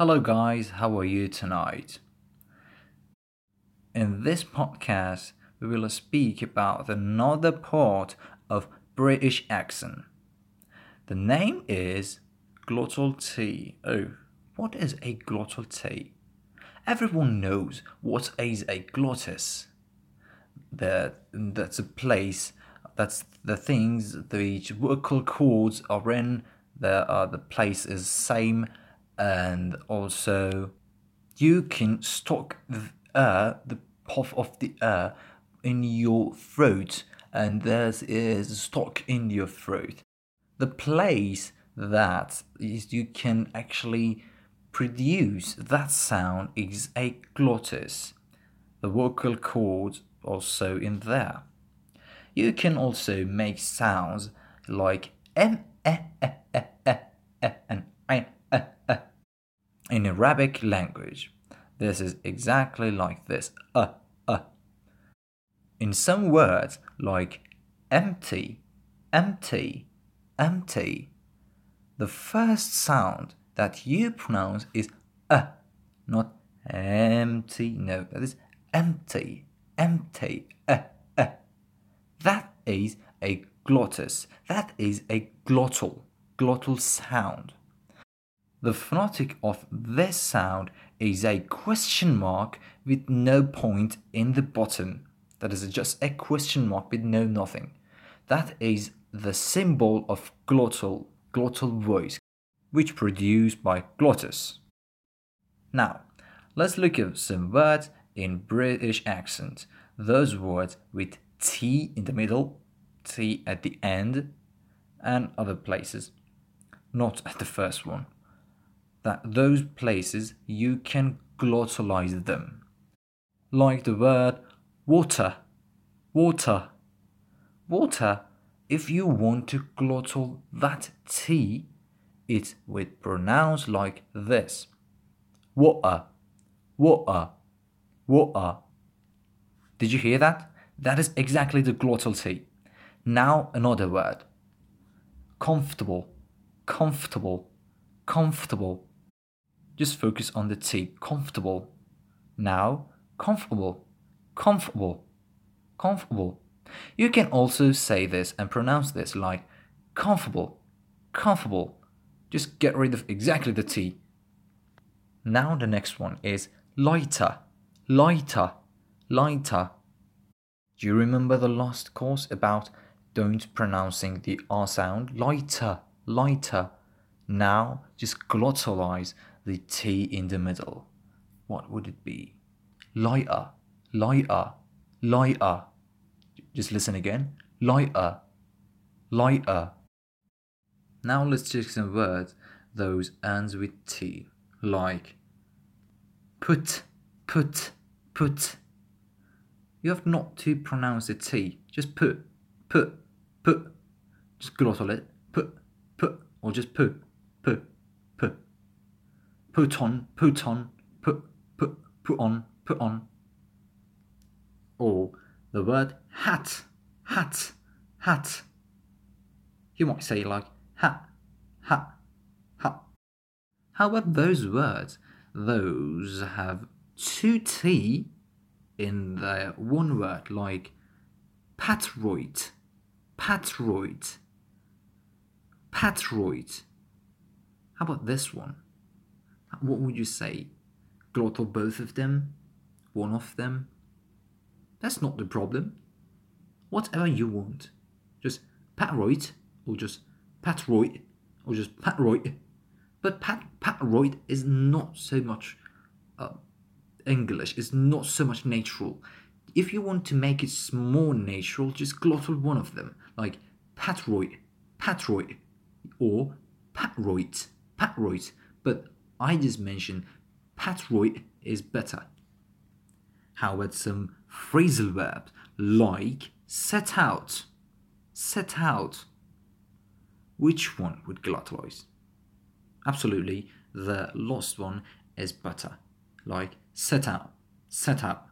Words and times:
Hello, 0.00 0.18
guys, 0.18 0.70
how 0.70 0.98
are 0.98 1.04
you 1.04 1.28
tonight? 1.28 1.98
In 3.94 4.24
this 4.24 4.42
podcast, 4.42 5.32
we 5.60 5.68
will 5.68 5.86
speak 5.90 6.40
about 6.40 6.88
another 6.88 7.52
part 7.52 8.16
of 8.48 8.66
British 8.96 9.44
accent. 9.50 10.04
The 11.08 11.16
name 11.16 11.64
is 11.68 12.20
glottal 12.66 13.12
T. 13.18 13.76
Oh, 13.84 14.12
what 14.56 14.74
is 14.74 14.94
a 15.02 15.16
glottal 15.16 15.68
T? 15.68 16.14
Everyone 16.86 17.38
knows 17.38 17.82
what 18.00 18.30
is 18.38 18.64
a 18.70 18.78
glottis. 18.78 19.66
That 20.72 21.24
that's 21.30 21.78
a 21.78 21.82
place. 21.82 22.54
That's 22.96 23.26
the 23.44 23.58
things 23.58 24.16
the 24.30 24.60
vocal 24.80 25.22
cords 25.22 25.82
are 25.90 26.10
in. 26.10 26.44
The 26.74 27.06
uh, 27.06 27.26
the 27.26 27.36
place 27.36 27.84
is 27.84 28.06
same, 28.06 28.66
and 29.20 29.76
also 29.86 30.70
you 31.36 31.62
can 31.62 32.02
stock 32.02 32.56
the 32.68 32.90
air, 33.14 33.60
the 33.66 33.78
puff 34.08 34.32
of 34.34 34.58
the 34.60 34.74
air 34.80 35.14
in 35.62 35.84
your 35.84 36.34
throat, 36.34 37.04
and 37.32 37.62
there 37.62 37.92
is 38.08 38.60
stock 38.60 39.04
in 39.06 39.28
your 39.28 39.46
throat. 39.46 40.02
The 40.56 40.66
place 40.66 41.52
that 41.76 42.42
is 42.58 42.92
you 42.92 43.04
can 43.04 43.50
actually 43.54 44.24
produce 44.72 45.54
that 45.54 45.90
sound 45.90 46.48
is 46.56 46.88
a 46.96 47.18
glottis. 47.34 48.14
The 48.80 48.88
vocal 48.88 49.36
cords 49.36 50.00
also 50.24 50.78
in 50.78 51.00
there. 51.00 51.42
You 52.34 52.52
can 52.54 52.78
also 52.78 53.24
make 53.26 53.58
sounds 53.58 54.30
like 54.66 55.12
m 55.36 55.64
eh, 55.84 55.98
and 56.22 56.32
eh, 56.54 56.62
eh. 57.68 57.80
In 60.00 60.06
Arabic 60.06 60.62
language. 60.62 61.30
This 61.76 62.00
is 62.00 62.16
exactly 62.24 62.90
like 62.90 63.26
this. 63.26 63.50
Uh, 63.74 63.88
uh. 64.26 64.40
In 65.78 65.92
some 65.92 66.30
words 66.30 66.78
like 66.98 67.40
empty, 67.90 68.62
empty, 69.12 69.86
empty, 70.38 71.10
the 71.98 72.06
first 72.06 72.74
sound 72.74 73.34
that 73.56 73.86
you 73.86 74.10
pronounce 74.10 74.66
is 74.72 74.88
uh, 75.28 75.48
not 76.06 76.34
empty. 76.66 77.70
No, 77.70 78.06
that 78.10 78.22
is 78.22 78.36
empty, 78.72 79.44
empty, 79.76 80.48
uh, 80.66 80.78
uh. 81.18 81.26
That 82.22 82.54
is 82.64 82.96
a 83.22 83.44
glottis. 83.64 84.26
That 84.48 84.72
is 84.78 85.02
a 85.10 85.30
glottal, 85.44 86.04
glottal 86.38 86.80
sound. 86.80 87.52
The 88.62 88.74
phonetic 88.74 89.36
of 89.42 89.64
this 89.72 90.18
sound 90.18 90.70
is 90.98 91.24
a 91.24 91.40
question 91.40 92.16
mark 92.16 92.60
with 92.84 93.08
no 93.08 93.42
point 93.42 93.96
in 94.12 94.34
the 94.34 94.42
bottom. 94.42 95.06
That 95.38 95.52
is 95.52 95.66
just 95.68 96.02
a 96.02 96.10
question 96.10 96.68
mark 96.68 96.90
with 96.90 97.00
no 97.00 97.24
nothing. 97.24 97.72
That 98.28 98.54
is 98.60 98.90
the 99.12 99.32
symbol 99.32 100.04
of 100.08 100.30
glottal, 100.46 101.06
glottal 101.32 101.80
voice, 101.80 102.18
which 102.70 102.94
produced 102.96 103.62
by 103.62 103.84
glottis. 103.98 104.58
Now, 105.72 106.00
let's 106.54 106.76
look 106.76 106.98
at 106.98 107.16
some 107.16 107.50
words 107.50 107.88
in 108.14 108.38
British 108.38 109.02
accent. 109.06 109.66
Those 109.96 110.36
words 110.36 110.76
with 110.92 111.16
T 111.40 111.92
in 111.96 112.04
the 112.04 112.12
middle, 112.12 112.60
T 113.04 113.42
at 113.46 113.62
the 113.62 113.78
end, 113.82 114.34
and 115.02 115.30
other 115.38 115.54
places, 115.54 116.12
not 116.92 117.22
at 117.24 117.38
the 117.38 117.46
first 117.46 117.86
one. 117.86 118.04
That 119.02 119.22
those 119.24 119.62
places 119.62 120.34
you 120.46 120.76
can 120.76 121.18
glottalize 121.38 122.26
them. 122.26 122.62
Like 123.50 123.84
the 123.84 123.94
word 123.94 124.40
water, 124.86 125.36
water, 126.12 126.68
water. 127.68 128.20
If 128.68 128.90
you 128.90 129.06
want 129.06 129.48
to 129.48 129.66
glottal 129.76 130.40
that 130.52 130.90
T, 131.08 131.66
it 132.28 132.54
would 132.66 133.00
pronounce 133.00 133.68
like 133.68 134.02
this. 134.12 134.66
Water, 135.54 136.04
water, 136.76 137.30
water. 138.06 138.58
Did 139.78 139.92
you 139.92 139.98
hear 139.98 140.18
that? 140.18 140.50
That 140.78 140.98
is 140.98 141.10
exactly 141.16 141.62
the 141.62 141.72
glottal 141.72 142.20
T. 142.20 142.42
Now 143.04 143.50
another 143.54 143.88
word. 143.88 144.24
Comfortable, 145.38 146.08
comfortable, 146.66 147.50
comfortable. 148.06 148.86
Just 149.80 149.96
focus 149.96 150.30
on 150.34 150.48
the 150.48 150.56
T. 150.56 150.92
Comfortable. 151.00 151.70
Now, 152.36 152.90
comfortable, 153.16 153.86
comfortable, 154.34 155.06
comfortable. 155.78 156.38
You 156.98 157.08
can 157.08 157.28
also 157.28 157.72
say 157.72 158.04
this 158.04 158.34
and 158.38 158.50
pronounce 158.50 158.90
this 158.90 159.16
like 159.16 159.48
comfortable, 159.94 160.60
comfortable. 161.14 161.80
Just 162.28 162.58
get 162.58 162.76
rid 162.76 162.92
of 162.92 163.06
exactly 163.08 163.52
the 163.52 163.62
T. 163.62 163.96
Now 165.24 165.56
the 165.56 165.66
next 165.66 165.98
one 165.98 166.18
is 166.22 166.48
lighter, 166.76 167.38
lighter, 167.88 168.52
lighter. 169.08 169.70
Do 170.78 170.88
you 170.88 170.94
remember 170.94 171.38
the 171.38 171.48
last 171.48 171.94
course 171.94 172.28
about 172.30 172.68
don't 173.14 173.54
pronouncing 173.54 174.20
the 174.20 174.42
R 174.50 174.66
sound? 174.66 175.18
Lighter, 175.18 175.78
lighter. 176.04 176.68
Now 177.26 177.84
just 177.96 178.28
glottalize 178.28 179.14
the 179.44 179.58
T 179.58 180.02
in 180.04 180.28
the 180.28 180.38
middle. 180.38 180.86
What 181.46 181.70
would 181.70 181.88
it 181.88 182.04
be? 182.04 182.34
Lighter, 182.94 183.48
lighter, 183.92 184.52
lighter. 185.02 185.64
Just 186.54 186.72
listen 186.72 186.94
again. 186.94 187.32
Lighter, 187.60 188.20
lighter. 189.10 189.72
Now 191.02 191.24
let's 191.24 191.48
check 191.48 191.64
some 191.64 191.94
words 191.94 192.34
those 192.74 193.12
ends 193.24 193.56
with 193.56 193.84
T, 193.86 194.26
like 194.62 195.16
put, 196.40 196.82
put, 197.26 197.70
put. 198.14 198.56
You 199.82 199.90
have 199.90 200.06
not 200.06 200.36
to 200.38 200.56
pronounce 200.56 201.06
the 201.06 201.14
T. 201.14 201.60
Just 201.70 201.94
put, 201.94 202.24
put, 202.68 202.98
put. 203.42 203.72
Just 204.38 204.56
glottal 204.56 204.90
it. 204.90 205.06
Put, 205.32 205.56
put, 205.96 206.20
or 206.42 206.52
just 206.52 206.74
put, 206.74 207.02
put. 207.42 207.64
Put 209.52 209.82
on, 209.82 210.06
put 210.16 210.46
on, 210.46 210.70
put, 211.02 211.24
put, 211.56 211.76
put 212.04 212.18
on, 212.18 212.44
put 212.64 212.80
on. 212.80 213.08
Or 214.78 215.10
the 215.52 215.64
word 215.64 215.96
hat, 216.10 216.62
hat, 217.04 217.52
hat. 217.98 218.42
You 219.76 219.86
might 219.86 220.02
say 220.02 220.22
like 220.24 220.44
ha, 220.74 221.06
ha, 221.62 221.94
ha. 222.58 222.80
However, 223.72 224.06
those 224.08 224.46
words, 224.46 224.98
those 225.34 226.22
have 226.36 226.66
two 226.96 227.38
T 227.38 228.06
in 228.78 229.16
their 229.16 229.52
one 229.56 229.98
word, 229.98 230.30
like 230.30 230.72
patroit, 231.56 232.52
patroit, 233.16 234.18
patroit. 235.70 236.62
How 237.74 237.84
about 237.86 238.06
this 238.06 238.32
one? 238.32 238.56
What 239.60 239.78
would 239.78 239.96
you 239.96 240.04
say? 240.04 240.48
Glottal 241.14 241.52
both 241.52 241.78
of 241.80 241.94
them? 241.94 242.34
One 242.92 243.14
of 243.14 243.36
them? 243.36 243.68
That's 244.80 245.02
not 245.02 245.18
the 245.18 245.24
problem. 245.24 245.76
Whatever 246.70 247.06
you 247.06 247.26
want. 247.28 247.70
Just 248.22 248.40
patroit 248.76 249.32
or 249.66 249.76
just 249.76 250.00
Patroit 250.42 251.00
or 251.46 251.54
just 251.54 251.78
Patroit. 251.80 252.32
But 253.02 253.20
Pat 253.20 253.44
Patroit 253.60 254.16
is 254.28 254.44
not 254.44 254.96
so 254.96 255.20
much 255.20 255.56
uh, 256.18 256.34
English. 257.06 257.56
It's 257.56 257.72
not 257.72 258.06
so 258.06 258.24
much 258.24 258.44
natural. 258.44 259.02
If 259.54 259.72
you 259.72 259.80
want 259.80 260.04
to 260.06 260.14
make 260.14 260.42
it 260.42 260.52
more 260.72 261.14
natural, 261.14 261.70
just 261.70 262.00
glottal 262.00 262.40
one 262.40 262.56
of 262.56 262.74
them, 262.74 262.94
like 263.16 263.38
Patroit, 263.74 264.30
Patroit, 264.78 265.34
or 265.98 266.36
Patroit, 266.72 267.46
Patroit. 267.76 268.32
But 268.62 268.84
I 269.20 269.36
just 269.36 269.60
mentioned 269.60 270.06
Patroit 270.56 271.18
is 271.42 271.60
better. 271.60 272.04
How 273.34 273.54
about 273.54 273.74
some 273.74 274.16
phrasal 274.30 274.92
verbs 274.92 275.30
like 275.58 276.30
set 276.46 276.96
out, 276.98 277.44
set 278.14 278.58
out? 278.58 279.04
Which 280.38 280.78
one 280.78 281.02
would 281.06 281.22
glottalize? 281.22 281.84
Absolutely, 282.86 283.48
the 283.74 284.10
last 284.14 284.58
one 284.58 284.82
is 285.16 285.32
better, 285.32 285.78
like 286.24 286.52
set 286.72 287.06
out, 287.06 287.32
set 287.68 288.02
out, 288.02 288.26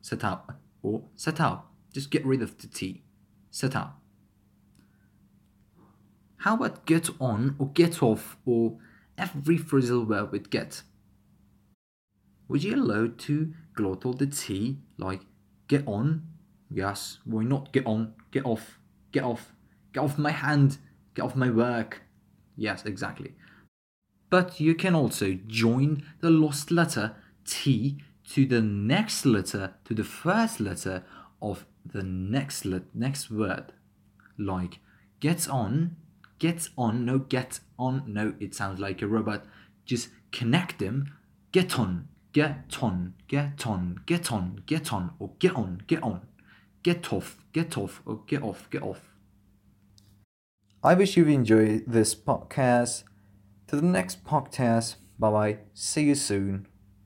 set 0.00 0.24
out, 0.24 0.46
or 0.82 1.02
set 1.14 1.38
out. 1.38 1.66
Just 1.92 2.10
get 2.10 2.24
rid 2.24 2.42
of 2.42 2.58
the 2.58 2.66
T. 2.66 3.02
Set 3.50 3.76
out. 3.76 3.94
How 6.38 6.56
about 6.56 6.86
get 6.86 7.08
on 7.20 7.56
or 7.58 7.68
get 7.68 8.02
off 8.02 8.36
or 8.44 8.78
every 9.18 9.58
phrasal 9.58 10.06
verb 10.06 10.32
with 10.32 10.50
get? 10.50 10.82
Would 12.48 12.62
you 12.62 12.76
allow 12.76 13.08
to 13.16 13.52
glottal 13.76 14.16
the 14.16 14.26
T 14.26 14.78
like 14.98 15.22
get 15.68 15.86
on? 15.86 16.28
Yes, 16.70 17.18
why 17.24 17.44
not 17.44 17.72
get 17.72 17.86
on? 17.86 18.14
Get 18.30 18.44
off, 18.44 18.78
get 19.12 19.24
off, 19.24 19.52
get 19.92 20.00
off 20.00 20.18
my 20.18 20.30
hand, 20.30 20.78
get 21.14 21.22
off 21.22 21.36
my 21.36 21.50
work. 21.50 22.02
Yes, 22.56 22.84
exactly. 22.84 23.34
But 24.30 24.60
you 24.60 24.74
can 24.74 24.94
also 24.94 25.38
join 25.46 26.04
the 26.20 26.30
lost 26.30 26.70
letter 26.70 27.16
T 27.46 27.98
to 28.30 28.46
the 28.46 28.60
next 28.60 29.24
letter, 29.26 29.74
to 29.84 29.94
the 29.94 30.04
first 30.04 30.60
letter 30.60 31.04
of 31.40 31.66
the 31.84 32.02
next 32.02 32.64
let 32.64 32.94
next 32.94 33.30
word. 33.30 33.72
Like 34.38 34.80
get 35.20 35.48
on, 35.48 35.96
get 36.38 36.68
on, 36.76 37.04
no 37.04 37.18
get 37.18 37.60
on, 37.78 38.04
no, 38.06 38.34
it 38.40 38.54
sounds 38.54 38.80
like 38.80 39.02
a 39.02 39.06
robot. 39.06 39.44
Just 39.84 40.08
connect 40.32 40.78
them, 40.78 41.14
get 41.52 41.78
on, 41.78 42.08
get 42.32 42.82
on, 42.82 43.14
get 43.28 43.66
on, 43.66 44.00
get 44.06 44.32
on, 44.32 44.62
get 44.66 44.92
on, 44.92 45.12
or 45.18 45.30
get 45.38 45.54
on, 45.54 45.82
get 45.86 46.02
on, 46.02 46.22
get 46.82 47.12
off, 47.12 47.38
get 47.52 47.78
off, 47.78 48.02
or 48.04 48.20
get 48.26 48.42
off, 48.42 48.68
get 48.70 48.82
off. 48.82 49.14
I 50.82 50.94
wish 50.94 51.16
you 51.16 51.24
enjoyed 51.26 51.84
this 51.86 52.14
podcast. 52.14 53.04
To 53.68 53.76
the 53.76 53.82
next 53.82 54.24
podcast. 54.24 54.96
Bye 55.18 55.30
bye. 55.30 55.58
See 55.72 56.02
you 56.02 56.14
soon. 56.14 56.73